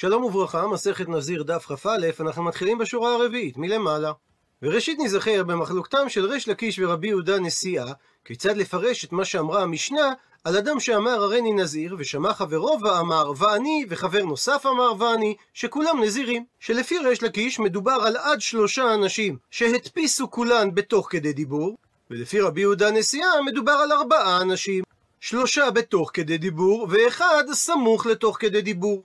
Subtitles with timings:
[0.00, 4.12] שלום וברכה, מסכת נזיר דף כ"א, אנחנו מתחילים בשורה הרביעית, מלמעלה.
[4.62, 7.92] וראשית נזכר במחלוקתם של ריש לקיש ורבי יהודה נשיאה,
[8.24, 10.12] כיצד לפרש את מה שאמרה המשנה
[10.44, 16.44] על אדם שאמר הריני נזיר, ושמע חברו ואמר ואני, וחבר נוסף אמר ואני, שכולם נזירים.
[16.60, 21.76] שלפי ריש לקיש מדובר על עד שלושה אנשים שהדפיסו כולן בתוך כדי דיבור,
[22.10, 24.84] ולפי רבי יהודה נשיאה מדובר על ארבעה אנשים.
[25.20, 29.02] שלושה בתוך כדי דיבור, ואחד סמוך לתוך כדי דיבור.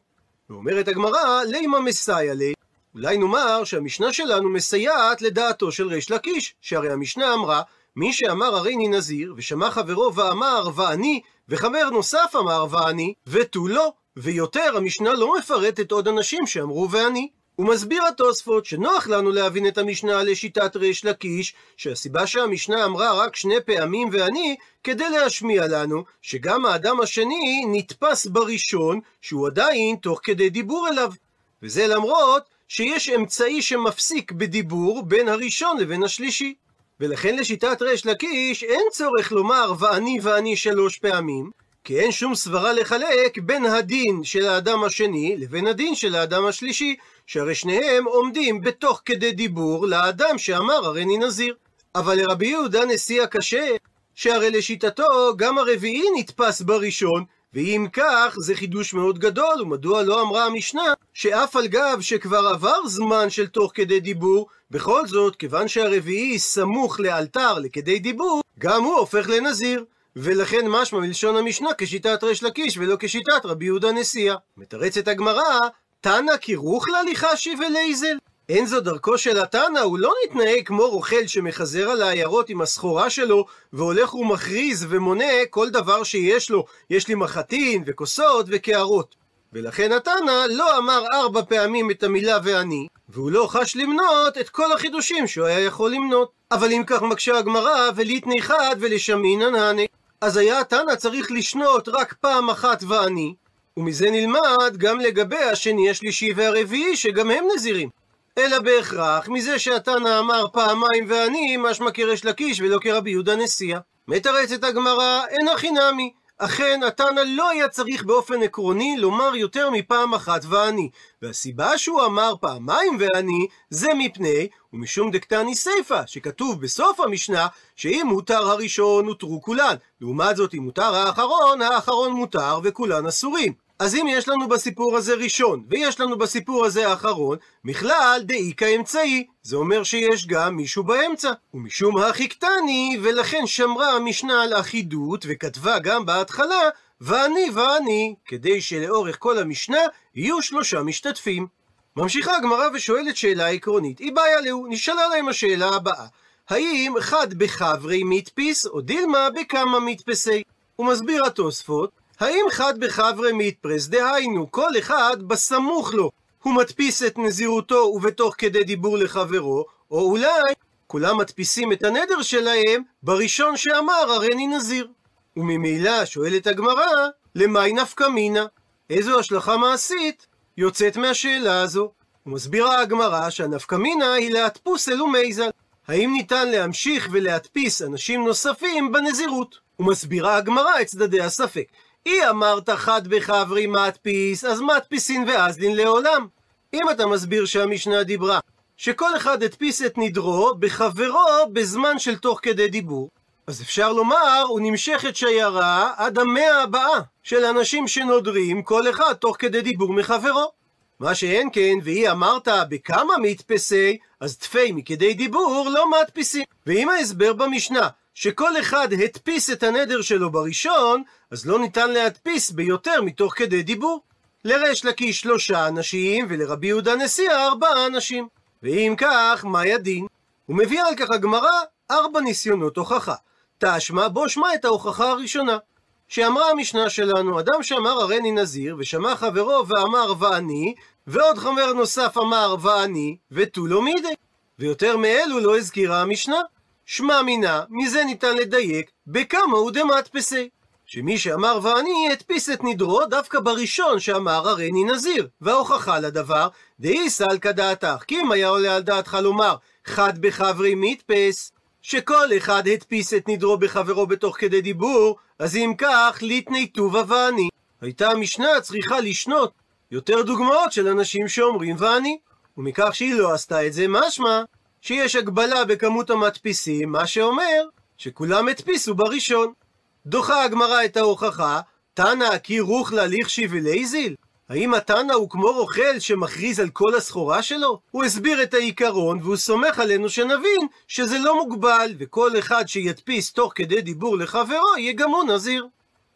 [0.49, 2.53] ואומרת הגמרא, לימה מסייע לי.
[2.93, 7.61] אולי נאמר שהמשנה שלנו מסייעת לדעתו של ריש לקיש, שהרי המשנה אמרה,
[7.95, 14.77] מי שאמר הריני נזיר, ושמע חברו ואמר ואני, וחבר נוסף אמר ואני, ותו לא, ויותר
[14.77, 17.29] המשנה לא מפרטת עוד אנשים שאמרו ואני.
[17.59, 23.61] ומסביר התוספות שנוח לנו להבין את המשנה לשיטת ריש לקיש, שהסיבה שהמשנה אמרה רק שני
[23.65, 30.87] פעמים ואני, כדי להשמיע לנו שגם האדם השני נתפס בראשון, שהוא עדיין תוך כדי דיבור
[30.87, 31.11] אליו.
[31.63, 36.53] וזה למרות שיש אמצעי שמפסיק בדיבור בין הראשון לבין השלישי.
[36.99, 41.51] ולכן לשיטת ריש לקיש אין צורך לומר ואני ואני שלוש פעמים,
[41.83, 46.95] כי אין שום סברה לחלק בין הדין של האדם השני לבין הדין של האדם השלישי,
[47.27, 51.55] שהרי שניהם עומדים בתוך כדי דיבור לאדם שאמר הריני נזיר.
[51.95, 53.67] אבל לרבי יהודה נשיא הקשה,
[54.15, 60.45] שהרי לשיטתו גם הרביעי נתפס בראשון, ואם כך, זה חידוש מאוד גדול, ומדוע לא אמרה
[60.45, 66.39] המשנה, שאף על גב שכבר עבר זמן של תוך כדי דיבור, בכל זאת, כיוון שהרביעי
[66.39, 69.85] סמוך לאלתר לכדי דיבור, גם הוא הופך לנזיר.
[70.15, 74.35] ולכן משמע מלשון המשנה כשיטת ריש לקיש ולא כשיטת רבי יהודה נשיאה.
[74.57, 75.59] מתרצת הגמרא,
[76.03, 77.27] תנא כרוך להליכה
[77.59, 78.17] ולייזל.
[78.49, 83.09] אין זו דרכו של התנא, הוא לא מתנהג כמו רוכל שמחזר על העיירות עם הסחורה
[83.09, 86.65] שלו, והולך ומכריז ומונה כל דבר שיש לו.
[86.89, 89.15] יש לי מחטין וכוסות וקערות.
[89.53, 94.71] ולכן התנא לא אמר ארבע פעמים את המילה ואני, והוא לא חש למנות את כל
[94.71, 96.31] החידושים שהוא היה יכול למנות.
[96.51, 99.87] אבל אם כך מקשה הגמרא, וליתני חד ולשמינן הני.
[100.21, 103.35] אז היה התנא צריך לשנות רק פעם אחת ואני,
[103.77, 107.89] ומזה נלמד גם לגבי השני, השלישי והרביעי, שגם הם נזירים.
[108.37, 113.79] אלא בהכרח, מזה שהתנא אמר פעמיים ואני, משמע כריש לקיש ולא כרבי יהודה נשיאה.
[114.07, 116.13] מתרצת הגמרא, אין הכי נמי.
[116.37, 120.89] אכן, התנא לא היה צריך באופן עקרוני לומר יותר מפעם אחת ואני.
[121.21, 128.49] והסיבה שהוא אמר פעמיים ואני, זה מפני, ומשום דקתני סיפא, שכתוב בסוף המשנה, שאם מותר
[128.49, 129.75] הראשון, הותרו כולן.
[130.01, 133.62] לעומת זאת, אם מותר האחרון, האחרון מותר וכולן אסורים.
[133.83, 139.25] אז אם יש לנו בסיפור הזה ראשון, ויש לנו בסיפור הזה אחרון, מכלל דאיכא אמצעי,
[139.41, 141.31] זה אומר שיש גם מישהו באמצע.
[141.53, 146.69] ומשום החיכתני, ולכן שמרה המשנה על אחידות, וכתבה גם בהתחלה,
[147.01, 149.81] ואני ואני, כדי שלאורך כל המשנה
[150.15, 151.47] יהיו שלושה משתתפים.
[151.95, 156.05] ממשיכה הגמרא ושואלת שאלה עקרונית, היא בעיה להו, נשאלה להם השאלה הבאה,
[156.49, 160.43] האם חד בחברי מתפיס, או דילמה בכמה מתפסי?
[160.75, 166.11] הוא מסביר התוספות, האם חד בחברי מתפרס, דהיינו, כל אחד בסמוך לו,
[166.43, 170.53] הוא מדפיס את נזירותו ובתוך כדי דיבור לחברו, או אולי
[170.87, 174.87] כולם מדפיסים את הנדר שלהם בראשון שאמר הריני נזיר.
[175.37, 178.45] וממילא שואלת הגמרא, למי נפקא מינה?
[178.89, 181.91] איזו השלכה מעשית יוצאת מהשאלה הזו?
[182.25, 185.49] ומסבירה הגמרא שהנפקא מינה היא להדפוס אלו מייזל.
[185.87, 189.59] האם ניתן להמשיך ולהדפיס אנשים נוספים בנזירות?
[189.79, 191.65] ומסבירה הגמרא את צדדי הספק.
[192.05, 196.27] אי אמרת חד בחברי מדפיס, אז מדפיסין ואזלין לעולם.
[196.73, 198.39] אם אתה מסביר שהמשנה דיברה
[198.77, 203.09] שכל אחד הדפיס את נדרו בחברו בזמן של תוך כדי דיבור,
[203.47, 209.13] אז אפשר לומר, הוא נמשך את שיירה עד המאה הבאה של אנשים שנודרים, כל אחד
[209.13, 210.51] תוך כדי דיבור מחברו.
[210.99, 216.43] מה שאין כן, והיא אמרת בכמה מתפסי, אז תפי מכדי דיבור לא מדפיסים.
[216.65, 223.01] ואם ההסבר במשנה שכל אחד הדפיס את הנדר שלו בראשון, אז לא ניתן להדפיס ביותר
[223.01, 224.01] מתוך כדי דיבור.
[224.45, 228.27] לריש לקיש שלושה אנשים, ולרבי יהודה נשיאה ארבעה אנשים.
[228.63, 230.07] ואם כך, מה ידין?
[230.45, 231.51] הוא מביא על כך הגמרא
[231.91, 233.15] ארבע ניסיונות הוכחה.
[233.57, 235.57] תשמע, בוא שמע את ההוכחה הראשונה.
[236.07, 240.73] שאמרה המשנה שלנו, אדם שאמר הריני נזיר, ושמע חברו ואמר ואני,
[241.07, 244.13] ועוד חבר נוסף אמר ואני, ותו לא מידי.
[244.59, 246.41] ויותר מאלו לא הזכירה המשנה.
[246.85, 250.49] שמע מינה, מזה ניתן לדייק, בכמה הוא דמדפסי.
[250.85, 255.27] שמי שאמר ואני, הדפיס את נדרו דווקא בראשון שאמר הריני נזיר.
[255.41, 256.47] וההוכחה לדבר,
[256.79, 261.51] דאי סלקא דעתך, כי אם היה עולה על דעתך לומר, חד בחברי מתפס,
[261.81, 267.49] שכל אחד הדפיס את נדרו בחברו בתוך כדי דיבור, אז אם כך, ליטני טובה ואני.
[267.81, 269.51] הייתה המשנה צריכה לשנות
[269.91, 272.17] יותר דוגמאות של אנשים שאומרים ואני.
[272.57, 274.41] ומכך שהיא לא עשתה את זה, משמע
[274.85, 277.63] שיש הגבלה בכמות המדפיסים, מה שאומר
[277.97, 279.53] שכולם הדפיסו בראשון.
[280.05, 281.61] דוחה הגמרא את ההוכחה,
[281.93, 284.15] תנא כי רוחלה לכשי ולייזיל?
[284.49, 287.79] האם התנא הוא כמו רוכל שמכריז על כל הסחורה שלו?
[287.91, 293.51] הוא הסביר את העיקרון והוא סומך עלינו שנבין שזה לא מוגבל וכל אחד שידפיס תוך
[293.55, 295.67] כדי דיבור לחברו יהיה גם הוא נזיר.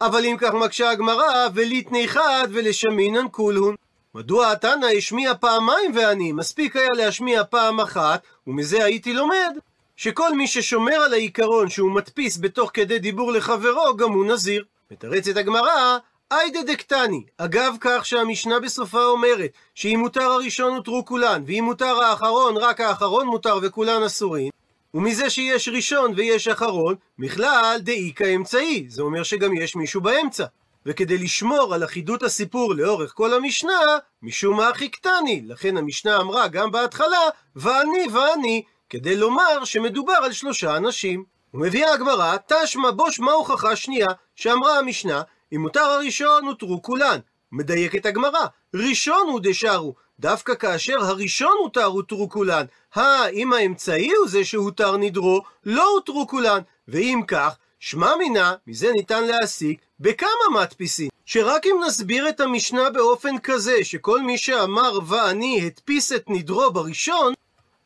[0.02, 3.76] אבל אם כך מקשה הגמרא, וליתני חד ולשמינן כולהון.
[4.18, 6.32] מדוע התנא השמיע פעמיים ואני?
[6.32, 9.58] מספיק היה להשמיע פעם אחת, ומזה הייתי לומד
[9.96, 14.64] שכל מי ששומר על העיקרון שהוא מדפיס בתוך כדי דיבור לחברו, גם הוא נזיר.
[14.92, 15.98] מתרצת הגמרא,
[16.32, 22.58] איידה דקטני, אגב כך שהמשנה בסופה אומרת שאם מותר הראשון הותרו כולן, ואם מותר האחרון,
[22.58, 24.50] רק האחרון מותר וכולן אסורים,
[24.94, 30.46] ומזה שיש ראשון ויש אחרון, בכלל דאיכא אמצעי, זה אומר שגם יש מישהו באמצע.
[30.88, 36.72] וכדי לשמור על אחידות הסיפור לאורך כל המשנה, משום מה קטני, לכן המשנה אמרה גם
[36.72, 37.20] בהתחלה,
[37.56, 41.24] ואני ואני, כדי לומר שמדובר על שלושה אנשים.
[41.54, 45.22] ומביאה הגמרא, תשמע בוש מה הוכחה שנייה, שאמרה המשנה,
[45.54, 47.20] אם מותר הראשון הותרו כולן.
[47.52, 52.66] מדייקת הגמרא, ראשון הוא דשארו, דווקא כאשר הראשון הותר הותרו כולן.
[52.96, 56.60] הא, אם האמצעי הוא זה שהותר נדרו, לא הותרו כולן.
[56.88, 61.10] ואם כך, שמע מינה, מזה ניתן להסיק, בכמה מדפיסים.
[61.26, 67.34] שרק אם נסביר את המשנה באופן כזה, שכל מי שאמר ואני הדפיס את נדרו בראשון,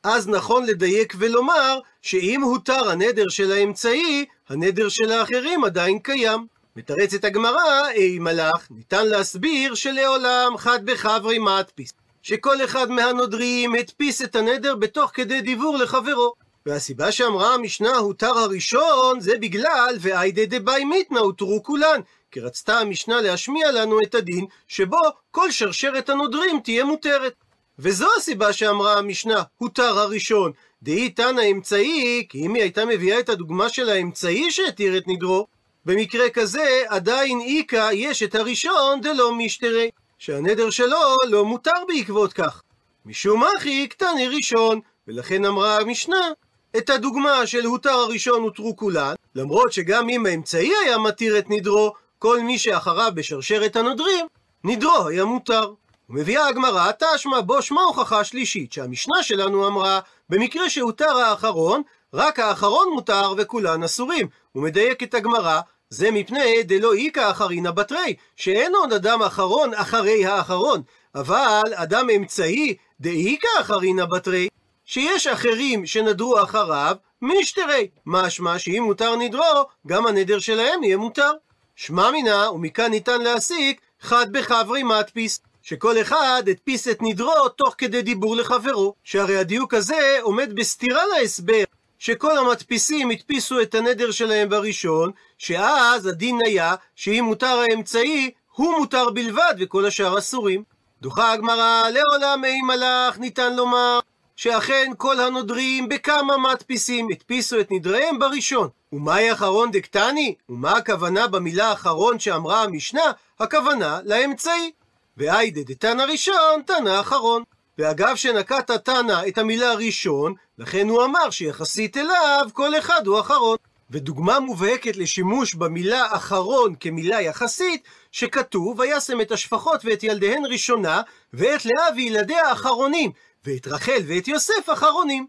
[0.03, 6.47] אז נכון לדייק ולומר שאם הותר הנדר של האמצעי, הנדר של האחרים עדיין קיים.
[6.75, 11.93] מתרצת הגמרא, אי מלאך, ניתן להסביר שלעולם חד בחברי מדפיס.
[12.23, 16.33] שכל אחד מהנודרים הדפיס את הנדר בתוך כדי דיבור לחברו.
[16.65, 22.01] והסיבה שאמרה המשנה הותר הראשון זה בגלל ואיידה דבאי מיתנא הותרו כולן.
[22.31, 24.99] כי רצתה המשנה להשמיע לנו את הדין שבו
[25.31, 27.33] כל שרשרת הנודרים תהיה מותרת.
[27.79, 30.51] וזו הסיבה שאמרה המשנה, הותר הראשון.
[30.83, 35.47] דהי תנא אמצעי, כי אם היא הייתה מביאה את הדוגמה של האמצעי שהתיר את נדרו,
[35.85, 42.61] במקרה כזה עדיין איכא יש את הראשון דלא משתרי, שהנדר שלו לא מותר בעקבות כך.
[43.05, 46.31] משום אחי קטני ראשון, ולכן אמרה המשנה,
[46.77, 51.93] את הדוגמה של הותר הראשון הותרו כולן, למרות שגם אם האמצעי היה מתיר את נדרו,
[52.19, 54.25] כל מי שאחריו בשרשרת הנודרים,
[54.63, 55.73] נדרו היה מותר.
[56.09, 61.81] ומביאה הגמרא, תשמע בו שמה הוכחה שלישית, שהמשנה שלנו אמרה, במקרה שהותר האחרון,
[62.13, 64.27] רק האחרון מותר וכולן אסורים.
[65.03, 70.81] את הגמרא, זה מפני דלא איכא אחרינא בתרי, שאין עוד אדם אחרון אחרי האחרון,
[71.15, 74.47] אבל אדם אמצעי דאיכא אחרינא בתרי,
[74.85, 77.87] שיש אחרים שנדרו אחריו, משתרי.
[78.05, 81.31] משמע שאם מותר נדרו, גם הנדר שלהם יהיה מותר.
[81.75, 85.39] שמע מינה, ומכאן ניתן להסיק, חד בחברי מדפיס.
[85.63, 91.63] שכל אחד הדפיס את נדרו תוך כדי דיבור לחברו, שהרי הדיוק הזה עומד בסתירה להסבר
[91.99, 99.09] שכל המדפיסים הדפיסו את הנדר שלהם בראשון, שאז הדין היה שאם מותר האמצעי, הוא מותר
[99.09, 100.63] בלבד וכל השאר אסורים.
[101.01, 103.99] דוחה הגמרא, לעולם אי מלאך ניתן לומר
[104.35, 108.69] שאכן כל הנודרים בכמה מדפיסים הדפיסו את נדריהם בראשון.
[108.93, 110.35] ומאי אחרון דקטני?
[110.49, 113.11] ומה הכוונה במילה אחרון שאמרה המשנה?
[113.39, 114.71] הכוונה לאמצעי.
[115.17, 117.43] והיידה דתנא ראשון, תנא אחרון.
[117.77, 123.57] ואגב שנקט התנא את המילה ראשון, לכן הוא אמר שיחסית אליו כל אחד הוא אחרון.
[123.91, 131.01] ודוגמה מובהקת לשימוש במילה אחרון כמילה יחסית, שכתוב וישם את השפחות ואת ילדיהן ראשונה,
[131.33, 133.11] ואת לאה וילדיה אחרונים,
[133.45, 135.27] ואת רחל ואת יוסף אחרונים.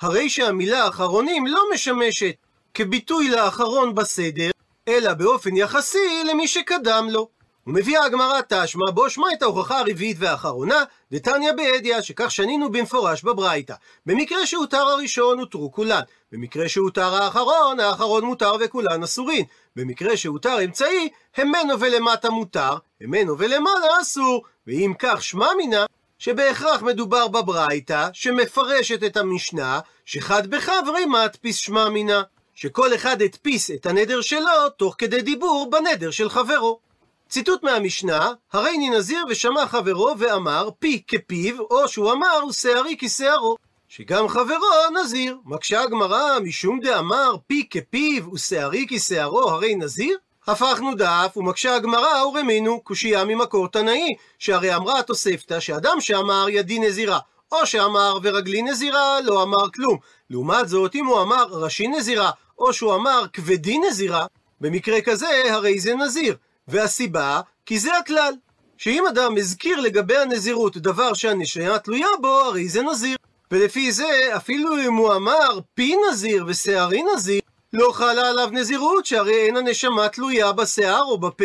[0.00, 2.34] הרי שהמילה אחרונים לא משמשת
[2.74, 4.50] כביטוי לאחרון בסדר,
[4.88, 7.28] אלא באופן יחסי למי שקדם לו.
[7.66, 13.74] ומביאה הגמרא תשמע בו שמע את ההוכחה הרביעית והאחרונה, דתניא בהדיא, שכך שנינו במפורש בברייתא.
[14.06, 16.00] במקרה שהותר הראשון הותרו כולן,
[16.32, 19.44] במקרה שהותר האחרון, האחרון מותר וכולן אסורין.
[19.76, 24.44] במקרה שהותר אמצעי, המנו ולמטה מותר, המנו ולמעלה אסור.
[24.66, 25.86] ואם כך שמע מינה,
[26.18, 32.22] שבהכרח מדובר בברייתא, שמפרשת את המשנה, שחד בחברי מדפיס שמע מינה.
[32.54, 36.80] שכל אחד הדפיס את הנדר שלו תוך כדי דיבור בנדר של חברו.
[37.28, 43.56] ציטוט מהמשנה, הריני נזיר ושמע חברו ואמר פי כפיו, או שהוא אמר שערי כשערו.
[43.88, 45.38] שגם חברו נזיר.
[45.44, 50.18] מקשה הגמרא, משום דאמר פי כפיו ושערי כשערו הרי נזיר?
[50.46, 57.18] הפכנו דף, ומקשה הגמרא ורמינו, קושייה ממקור תנאי, שהרי אמרה התוספתא שאדם שאמר ידי נזירה,
[57.52, 59.98] או שאמר ורגלי נזירה, לא אמר כלום.
[60.30, 64.26] לעומת זאת, אם הוא אמר ראשי נזירה, או שהוא אמר כבדי נזירה,
[64.60, 66.36] במקרה כזה הרי זה נזיר.
[66.68, 68.34] והסיבה, כי זה הכלל.
[68.78, 73.16] שאם אדם הזכיר לגבי הנזירות דבר שהנשמה תלויה בו, הרי זה נזיר.
[73.50, 77.40] ולפי זה, אפילו אם הוא אמר פי נזיר ושערי נזיר,
[77.76, 81.44] לא חלה עליו נזירות, שהרי אין הנשמה תלויה בשיער או בפה.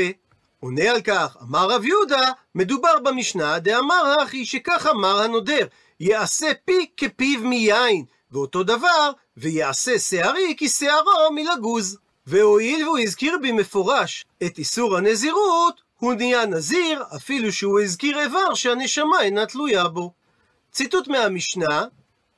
[0.59, 5.67] עונה על כך, אמר רב יהודה, מדובר במשנה, דאמר הכי שכך אמר הנודר,
[5.99, 11.97] יעשה פי כפיו מיין, ואותו דבר, ויעשה שערי כשערו מלגוז.
[12.27, 19.21] והואיל והוא הזכיר במפורש את איסור הנזירות, הוא נהיה נזיר, אפילו שהוא הזכיר איבר שהנשמה
[19.21, 20.13] אינה תלויה בו.
[20.71, 21.85] ציטוט מהמשנה,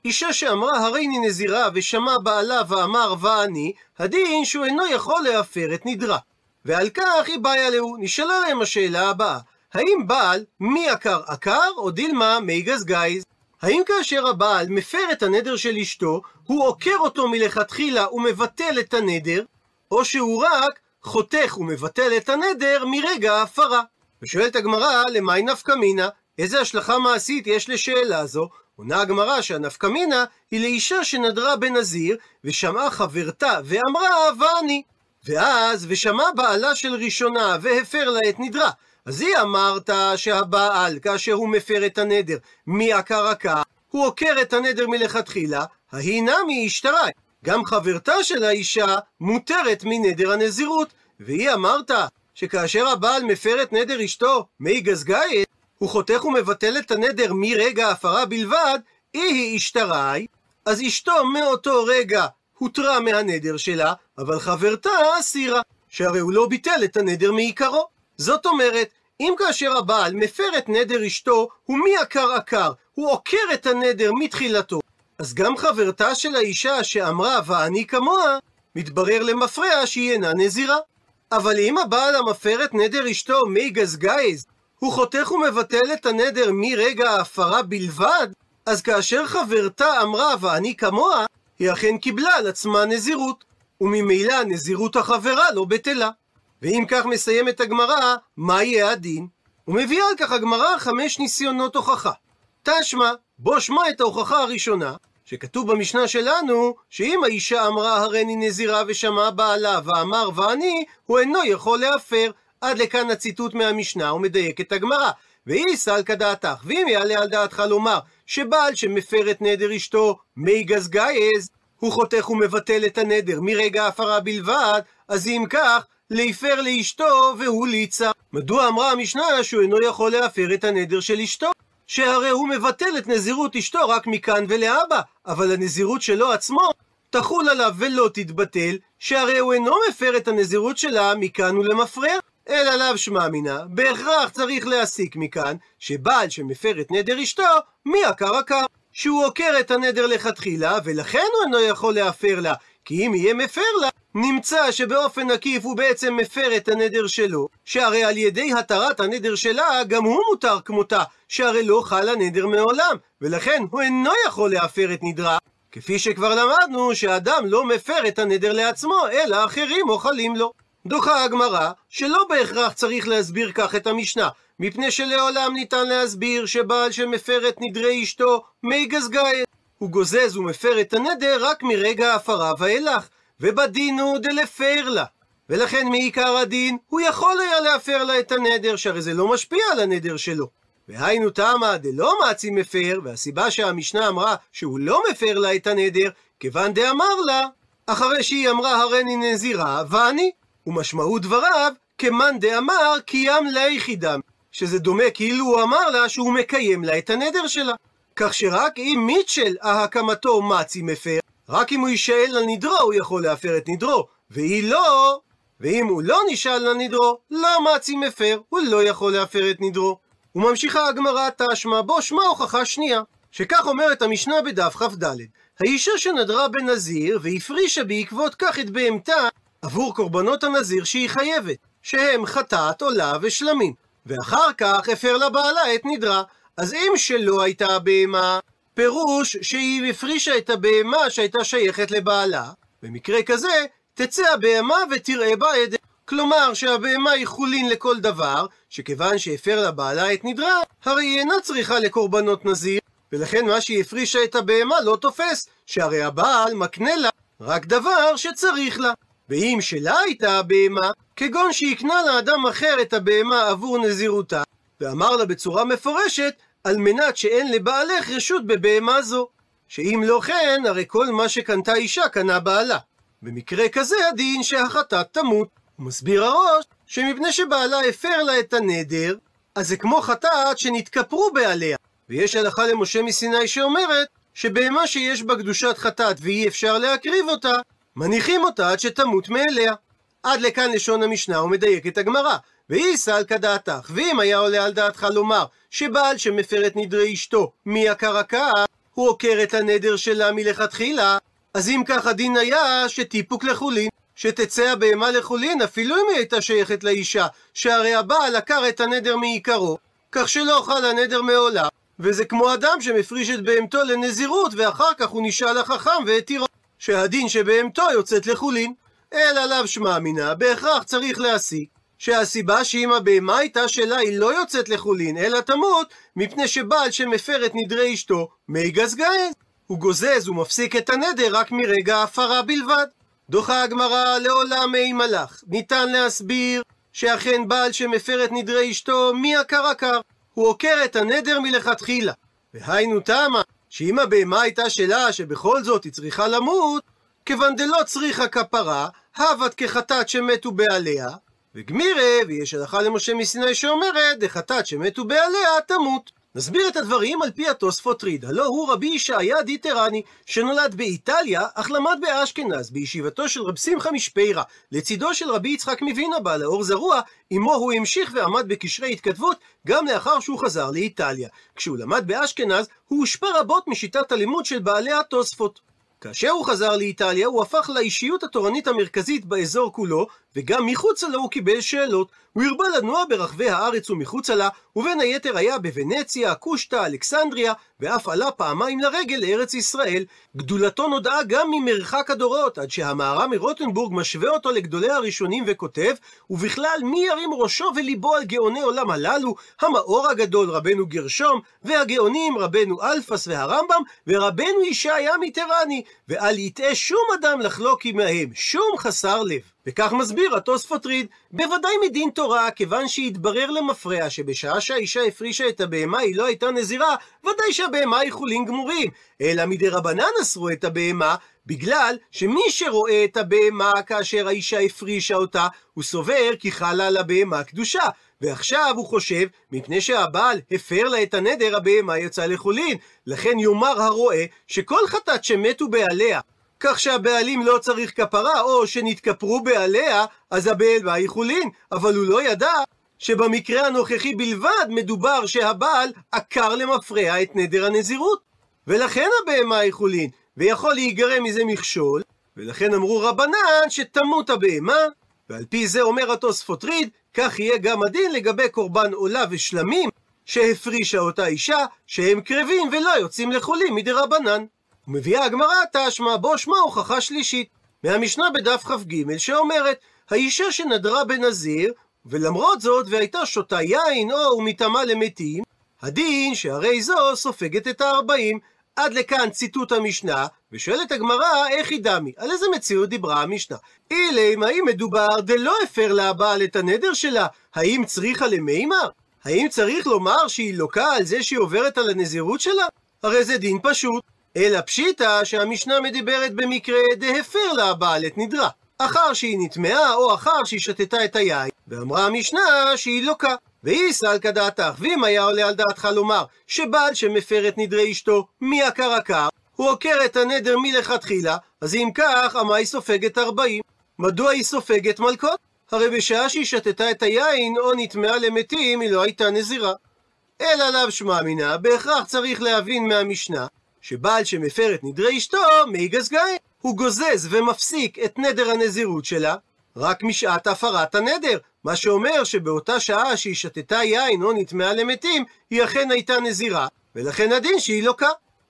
[0.05, 6.17] אישה שאמרה הריני נזירה ושמע בעלה ואמר ואני, הדין שהוא אינו יכול להפר את נדרה.
[6.65, 7.97] ועל כך היא באה להו.
[7.99, 9.39] נשאלה להם השאלה הבאה,
[9.73, 13.23] האם בעל מי עקר עקר או דילמה מי גז גייז?
[13.61, 19.43] האם כאשר הבעל מפר את הנדר של אשתו, הוא עוקר אותו מלכתחילה ומבטל את הנדר,
[19.91, 23.81] או שהוא רק חותך ומבטל את הנדר מרגע ההפרה?
[24.21, 26.09] ושואלת הגמרא, למאי נפקא מינה?
[26.37, 28.49] איזה השלכה מעשית יש לשאלה זו?
[28.75, 34.09] עונה הגמרא שהנפקא מינה היא לאישה שנדרה בנזיר, ושמעה חברתה ואמרה
[34.39, 34.83] ואני.
[35.25, 38.69] ואז, ושמע בעלה של ראשונה והפר לה את נדרה.
[39.05, 44.87] אז היא אמרת שהבעל, כאשר הוא מפר את הנדר מעקר עקר, הוא עוקר את הנדר
[44.87, 47.11] מלכתחילה, ההיא נמי השתרי.
[47.45, 50.93] גם חברתה של האישה מותרת מנדר הנזירות.
[51.19, 51.91] והיא אמרת
[52.35, 55.47] שכאשר הבעל מפר את נדר אשתו מי גזגאית,
[55.81, 58.79] הוא חותך ומבטל את הנדר מרגע ההפרה בלבד,
[59.13, 60.27] היא השתרי,
[60.65, 62.25] אז אשתו מאותו רגע
[62.57, 67.87] הותרה מהנדר שלה, אבל חברתה אסירה, שהרי הוא לא ביטל את הנדר מעיקרו.
[68.17, 73.53] זאת אומרת, אם כאשר הבעל מפר את נדר אשתו, הוא מי עקר עקר, הוא עוקר
[73.53, 74.79] את הנדר מתחילתו,
[75.19, 78.37] אז גם חברתה של האישה שאמרה ואני כמוה,
[78.75, 80.77] מתברר למפרע שהיא אינה נזירה.
[81.31, 84.45] אבל אם הבעל המפר את נדר אשתו מי גזגייז,
[84.81, 88.27] הוא חותך ומבטל את הנדר מרגע ההפרה בלבד,
[88.65, 91.25] אז כאשר חברתה אמרה ואני כמוה,
[91.59, 93.43] היא אכן קיבלה על עצמה נזירות,
[93.81, 96.09] וממילא נזירות החברה לא בטלה.
[96.61, 99.27] ואם כך מסיימת הגמרא, מה יהיה הדין?
[99.67, 102.11] ומביאה על כך הגמרא חמש ניסיונות הוכחה.
[102.63, 104.93] תשמע, בוא שמע את ההוכחה הראשונה,
[105.25, 111.79] שכתוב במשנה שלנו, שאם האישה אמרה הריני נזירה ושמע בעלה ואמר ואני, הוא אינו יכול
[111.79, 112.31] להפר.
[112.61, 115.11] עד לכאן הציטוט מהמשנה, ומדייק את הגמרא.
[115.47, 121.49] והיא סלקא דעתך, ואם יעלה על דעתך לומר שבעל שמפר את נדר אשתו מי גזגייז,
[121.79, 128.11] הוא חותך ומבטל את הנדר מרגע ההפרה בלבד, אז אם כך, להפר לאשתו והוא ליצה.
[128.33, 131.51] מדוע אמרה המשנה שהוא אינו יכול להפר את הנדר של אשתו?
[131.87, 136.69] שהרי הוא מבטל את נזירות אשתו רק מכאן ולהבא, אבל הנזירות שלו עצמו
[137.09, 142.13] תחול עליו ולא תתבטל, שהרי הוא אינו מפר את הנזירות שלה מכאן ולמפרע.
[142.51, 147.43] אלא לאו שמע מינה, בהכרח צריך להסיק מכאן, שבעל שמפר את נדר אשתו,
[147.85, 148.65] מי עקר עקר.
[148.91, 152.53] שהוא עוקר את הנדר לכתחילה, ולכן הוא אינו יכול להפר לה,
[152.85, 158.03] כי אם יהיה מפר לה, נמצא שבאופן עקיף הוא בעצם מפר את הנדר שלו, שהרי
[158.03, 163.63] על ידי התרת הנדר שלה, גם הוא מותר כמותה, שהרי לא חל הנדר מעולם, ולכן
[163.71, 165.37] הוא אינו יכול להפר את נדרה.
[165.71, 170.51] כפי שכבר למדנו, שאדם לא מפר את הנדר לעצמו, אלא אחרים אוכלים לו.
[170.85, 177.49] דוחה הגמרא, שלא בהכרח צריך להסביר כך את המשנה, מפני שלעולם ניתן להסביר שבעל שמפר
[177.49, 179.43] את נדרי אשתו מי גזגאי.
[179.77, 183.07] הוא גוזז ומפר את הנדר רק מרגע ההפרה ואילך,
[183.39, 185.05] ובדין הוא דלפר לה.
[185.49, 189.79] ולכן מעיקר הדין, הוא יכול היה להפר לה את הנדר, שהרי זה לא משפיע על
[189.79, 190.47] הנדר שלו.
[190.87, 196.09] והיינו תמה דלא מעצי מפר, והסיבה שהמשנה אמרה שהוא לא מפר לה את הנדר,
[196.39, 197.47] כיוון דאמר לה,
[197.87, 200.31] אחרי שהיא אמרה הריני נזירה, ואני.
[200.67, 204.19] ומשמעות דבריו, כמאן דאמר קיים לה יחידם,
[204.51, 207.73] שזה דומה כאילו הוא אמר לה שהוא מקיים לה את הנדר שלה.
[208.15, 213.23] כך שרק אם מיטשל ההקמתו מצי מפר, רק אם הוא יישאל על נדרו הוא יכול
[213.23, 215.19] להפר את נדרו, והיא לא,
[215.59, 219.97] ואם הוא לא נשאל על נדרו, לא מצי מפר, הוא לא יכול להפר את נדרו.
[220.35, 223.01] וממשיכה הגמרא תשמע, בו שמע הוכחה שנייה,
[223.31, 225.03] שכך אומרת המשנה בדף כ"ד:
[225.59, 229.27] האישה שנדרה בנזיר והפרישה בעקבות כך את בהמתה
[229.61, 233.73] עבור קורבנות הנזיר שהיא חייבת, שהם חטאת, עולה ושלמים,
[234.05, 236.23] ואחר כך הפר לבעלה את נדרה.
[236.57, 238.39] אז אם שלא הייתה הבהמה,
[238.73, 242.51] פירוש שהיא הפרישה את הבהמה שהייתה שייכת לבעלה,
[242.83, 245.77] במקרה כזה, תצא הבהמה ותראה בה עדר.
[246.05, 251.79] כלומר שהבהמה היא חולין לכל דבר, שכיוון שהפר לבעלה את נדרה, הרי היא אינה צריכה
[251.79, 252.79] לקורבנות נזיר,
[253.11, 257.09] ולכן מה שהיא הפרישה את הבהמה לא תופס, שהרי הבעל מקנה לה
[257.41, 258.93] רק דבר שצריך לה.
[259.31, 264.43] ואם שלה הייתה הבהמה, כגון שהקנה לאדם אחר את הבהמה עבור נזירותה,
[264.81, 266.33] ואמר לה בצורה מפורשת,
[266.63, 269.27] על מנת שאין לבעלך רשות בבהמה זו.
[269.67, 272.77] שאם לא כן, הרי כל מה שקנתה אישה קנה בעלה.
[273.21, 275.47] במקרה כזה הדין שהחטאת תמות.
[275.75, 279.15] הוא מסביר הראש שמפני שבעלה הפר לה את הנדר,
[279.55, 281.77] אז זה כמו חטאת שנתכפרו בעליה.
[282.09, 287.53] ויש הלכה למשה מסיני שאומרת שבהמה שיש בה קדושת חטאת ואי אפשר להקריב אותה,
[287.95, 289.73] מניחים אותה עד שתמות מאליה.
[290.23, 292.37] עד לכאן לשון המשנה ומדייקת הגמרא.
[292.71, 297.89] והיא סלקא דעתך, ואם היה עולה על דעתך לומר שבעל שמפר את נדרי אשתו מי
[297.89, 298.51] הקרקע,
[298.93, 301.17] הוא עוקר את הנדר שלה מלכתחילה,
[301.53, 306.83] אז אם כך הדין היה שטיפוק לחולין, שתצא הבהמה לחולין אפילו אם היא הייתה שייכת
[306.83, 309.77] לאישה, שהרי הבעל עקר את הנדר מעיקרו,
[310.11, 311.67] כך שלא חל הנדר מעולם,
[311.99, 316.45] וזה כמו אדם שמפריש את בהמתו לנזירות ואחר כך הוא נשאל לחכם והתירו,
[316.81, 318.73] שהדין שבהמתו יוצאת לחולין.
[319.13, 324.69] אלא לאו שמע מינה, בהכרח צריך להסיק שהסיבה שאם הבהמה הייתה שלה היא לא יוצאת
[324.69, 329.31] לחולין, אלא תמות, מפני שבעל שמפר את נדרי אשתו, מי גזגז.
[329.67, 332.85] הוא גוזז ומפסיק את הנדר רק מרגע ההפרה בלבד.
[333.29, 335.43] דוחה הגמרא לעולם מי מלאך.
[335.47, 336.61] ניתן להסביר
[336.93, 339.99] שאכן בעל שמפר את נדרי אשתו, מי עקר עקר?
[340.33, 342.13] הוא עוקר את הנדר מלכתחילה.
[342.53, 343.41] והיינו תמה,
[343.71, 346.83] שאם הבהמה הייתה שלה, שבכל זאת היא צריכה למות,
[347.25, 351.09] כיוון דלא צריכה כפרה, הבת כחטאת שמתו בעליה,
[351.55, 356.11] וגמירה, ויש הלכה למשה מסיני שאומרת, דחטאת שמתו בעליה תמות.
[356.35, 358.25] נסביר את הדברים על פי התוספות ריד.
[358.25, 364.43] הלא הוא רבי ישעיה דיטרני, שנולד באיטליה, אך למד באשכנז, בישיבתו של רב שמחה משפיירה,
[364.71, 369.85] לצידו של רבי יצחק מווינה בעל האור זרוע, עמו הוא המשיך ועמד בקשרי התכתבות, גם
[369.85, 371.29] לאחר שהוא חזר לאיטליה.
[371.55, 375.59] כשהוא למד באשכנז, הוא הושפע רבות משיטת הלימוד של בעלי התוספות.
[376.01, 381.29] כאשר הוא חזר לאיטליה, הוא הפך לאישיות התורנית המרכזית באזור כולו, וגם מחוצה לו הוא
[381.29, 382.11] קיבל שאלות.
[382.33, 388.31] הוא הרבה לנוע ברחבי הארץ ומחוצה לה, ובין היתר היה בוונציה, קושטא, אלכסנדריה, ואף עלה
[388.31, 390.05] פעמיים לרגל לארץ ישראל.
[390.37, 395.95] גדולתו נודעה גם ממרחק הדורות, עד שהמהר"ם מרוטנבורג משווה אותו לגדולי הראשונים וכותב,
[396.29, 402.81] ובכלל מי ירים ראשו וליבו על גאוני עולם הללו, המאור הגדול רבנו גרשום, והגאונים רבנו
[402.83, 409.50] אלפס והרמב"ם, ורבנו ישעיה מטרני, ואל יטעה שום אדם לחלוק עמהם, שום חסר לב.
[409.65, 415.99] וכך מסביר התוספות ריד, בוודאי מדין תורה, כיוון שהתברר למפרע שבשעה שהאישה הפרישה את הבהמה
[415.99, 418.89] היא לא הייתה נזירה, ודאי שהבהמה היא חולין גמורים.
[419.21, 425.47] אלא מדי רבנן אסרו את הבהמה, בגלל שמי שרואה את הבהמה כאשר האישה הפרישה אותה,
[425.73, 427.83] הוא סובר כי חלה על הבהמה קדושה.
[428.21, 432.77] ועכשיו הוא חושב, מפני שהבעל הפר לה את הנדר, הבהמה יצאה לחולין.
[433.07, 436.19] לכן יאמר הרואה שכל חטאת שמתו בעליה,
[436.61, 441.49] כך שהבעלים לא צריך כפרה, או שנתכפרו בעליה, אז הבהמה היא חולין.
[441.71, 442.53] אבל הוא לא ידע
[442.99, 448.21] שבמקרה הנוכחי בלבד מדובר שהבעל עקר למפרע את נדר הנזירות.
[448.67, 449.73] ולכן הבהמה היא
[450.37, 452.01] ויכול להיגרם מזה מכשול,
[452.37, 454.79] ולכן אמרו רבנן שתמות הבהמה,
[455.29, 459.89] ועל פי זה אומר התוספות ריד, כך יהיה גם הדין לגבי קורבן עולה ושלמים,
[460.25, 464.45] שהפרישה אותה אישה, שהם קרבים ולא יוצאים לחולים מדי רבנן.
[464.87, 467.49] ומביאה הגמרא תשמע בו שמע הוכחה שלישית,
[467.83, 469.77] מהמשנה בדף כ"ג שאומרת,
[470.09, 471.73] האישה שנדרה בנזיר,
[472.05, 475.43] ולמרות זאת והייתה שותה יין או ומטמאה למתים,
[475.81, 478.39] הדין שהרי זו סופגת את הארבעים.
[478.75, 482.11] עד לכאן ציטוט המשנה, ושואלת הגמרא, איך היא דמי?
[482.17, 483.57] על איזה מציאות דיברה המשנה?
[483.91, 487.27] אילם, האם מדובר דלא הפר לה הבעל את הנדר שלה?
[487.55, 488.81] האם צריכה למימה?
[489.23, 492.65] האם צריך לומר שהיא לוקה על זה שהיא עוברת על הנזירות שלה?
[493.03, 494.03] הרי זה דין פשוט.
[494.37, 498.49] אלא פשיטא שהמשנה מדברת במקרה דהפר לה הבעל את נדרה.
[498.77, 502.41] אחר שהיא נטמעה, או אחר שהיא שתתה את היין, ואמרה המשנה
[502.75, 503.35] שהיא לוקה.
[503.63, 508.61] והיא סלקא דעתך, ואם היה עולה על דעתך לומר שבעל שמפר את נדרי אשתו, מי
[508.63, 508.97] עקר
[509.55, 513.61] הוא עוקר את הנדר מלכתחילה, אז אם כך, אמה היא סופגת ארבעים.
[513.99, 515.39] מדוע היא סופגת מלקות?
[515.71, 519.73] הרי בשעה שהיא שתתה את היין, או נטמעה למתים, היא לא הייתה נזירה.
[520.41, 523.47] אלא לאו שמע מינה, בהכרח צריך להבין מהמשנה,
[523.81, 526.37] שבעל שמפר את נדרי אשתו, מי גזגאי.
[526.61, 529.35] הוא גוזז ומפסיק את נדר הנזירות שלה,
[529.77, 535.63] רק משעת הפרת הנדר, מה שאומר שבאותה שעה שהיא שתתה יין או נטמעה למתים, היא
[535.63, 538.09] אכן הייתה נזירה, ולכן הדין שהיא לוקה.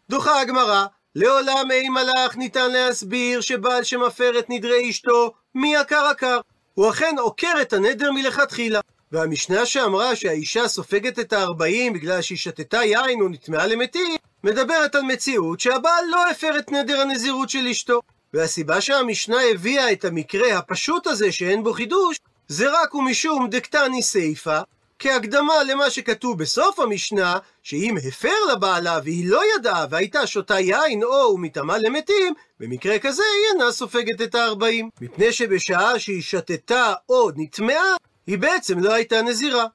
[0.09, 6.39] דוחה הגמרא, לעולם אין מלאך ניתן להסביר שבעל שמפר את נדרי אשתו, מי עקר עקר.
[6.73, 8.79] הוא אכן עוקר את הנדר מלכתחילה.
[9.11, 15.01] והמשנה שאמרה שהאישה סופגת את הארבעים בגלל שהיא שתתה יין או נטמעה למתים, מדברת על
[15.01, 17.99] מציאות שהבעל לא הפר את נדר הנזירות של אשתו.
[18.33, 24.61] והסיבה שהמשנה הביאה את המקרה הפשוט הזה שאין בו חידוש, זה רק ומשום דקתני סיפא,
[24.99, 31.33] כהקדמה למה שכתוב בסוף המשנה, שאם הפר לבעלה והיא לא ידעה והייתה שותה יין או
[31.33, 34.89] ומטמאה למתים, במקרה כזה היא אינה סופגת את הארבעים.
[35.01, 37.95] מפני שבשעה שהיא שתתה או נטמעה,
[38.27, 39.65] היא בעצם לא הייתה נזירה.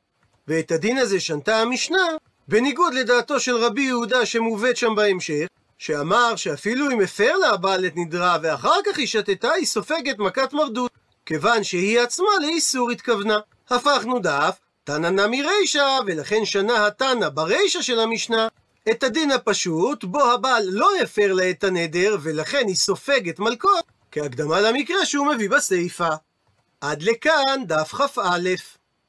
[0.49, 2.07] ואת הדין הזה שנתה המשנה,
[2.49, 5.47] בניגוד לדעתו של רבי יהודה שמובאת שם בהמשך,
[5.79, 10.53] שאמר שאפילו אם הפר לה הבעל את נדרה ואחר כך היא שתתה, היא סופגת מכת
[10.53, 10.91] מרדות,
[11.27, 13.39] כיוון שהיא עצמה לאיסור התכוונה.
[13.71, 18.49] הפכנו דף, תנא נמי רישא, ולכן שנה התנא ברישא של המשנה,
[18.91, 24.61] את הדין הפשוט, בו הבעל לא הפר לה את הנדר, ולכן היא סופגת מלקות, כהקדמה
[24.61, 26.09] למקרה שהוא מביא בסיפא.
[26.81, 28.76] עד לכאן דף כ"א.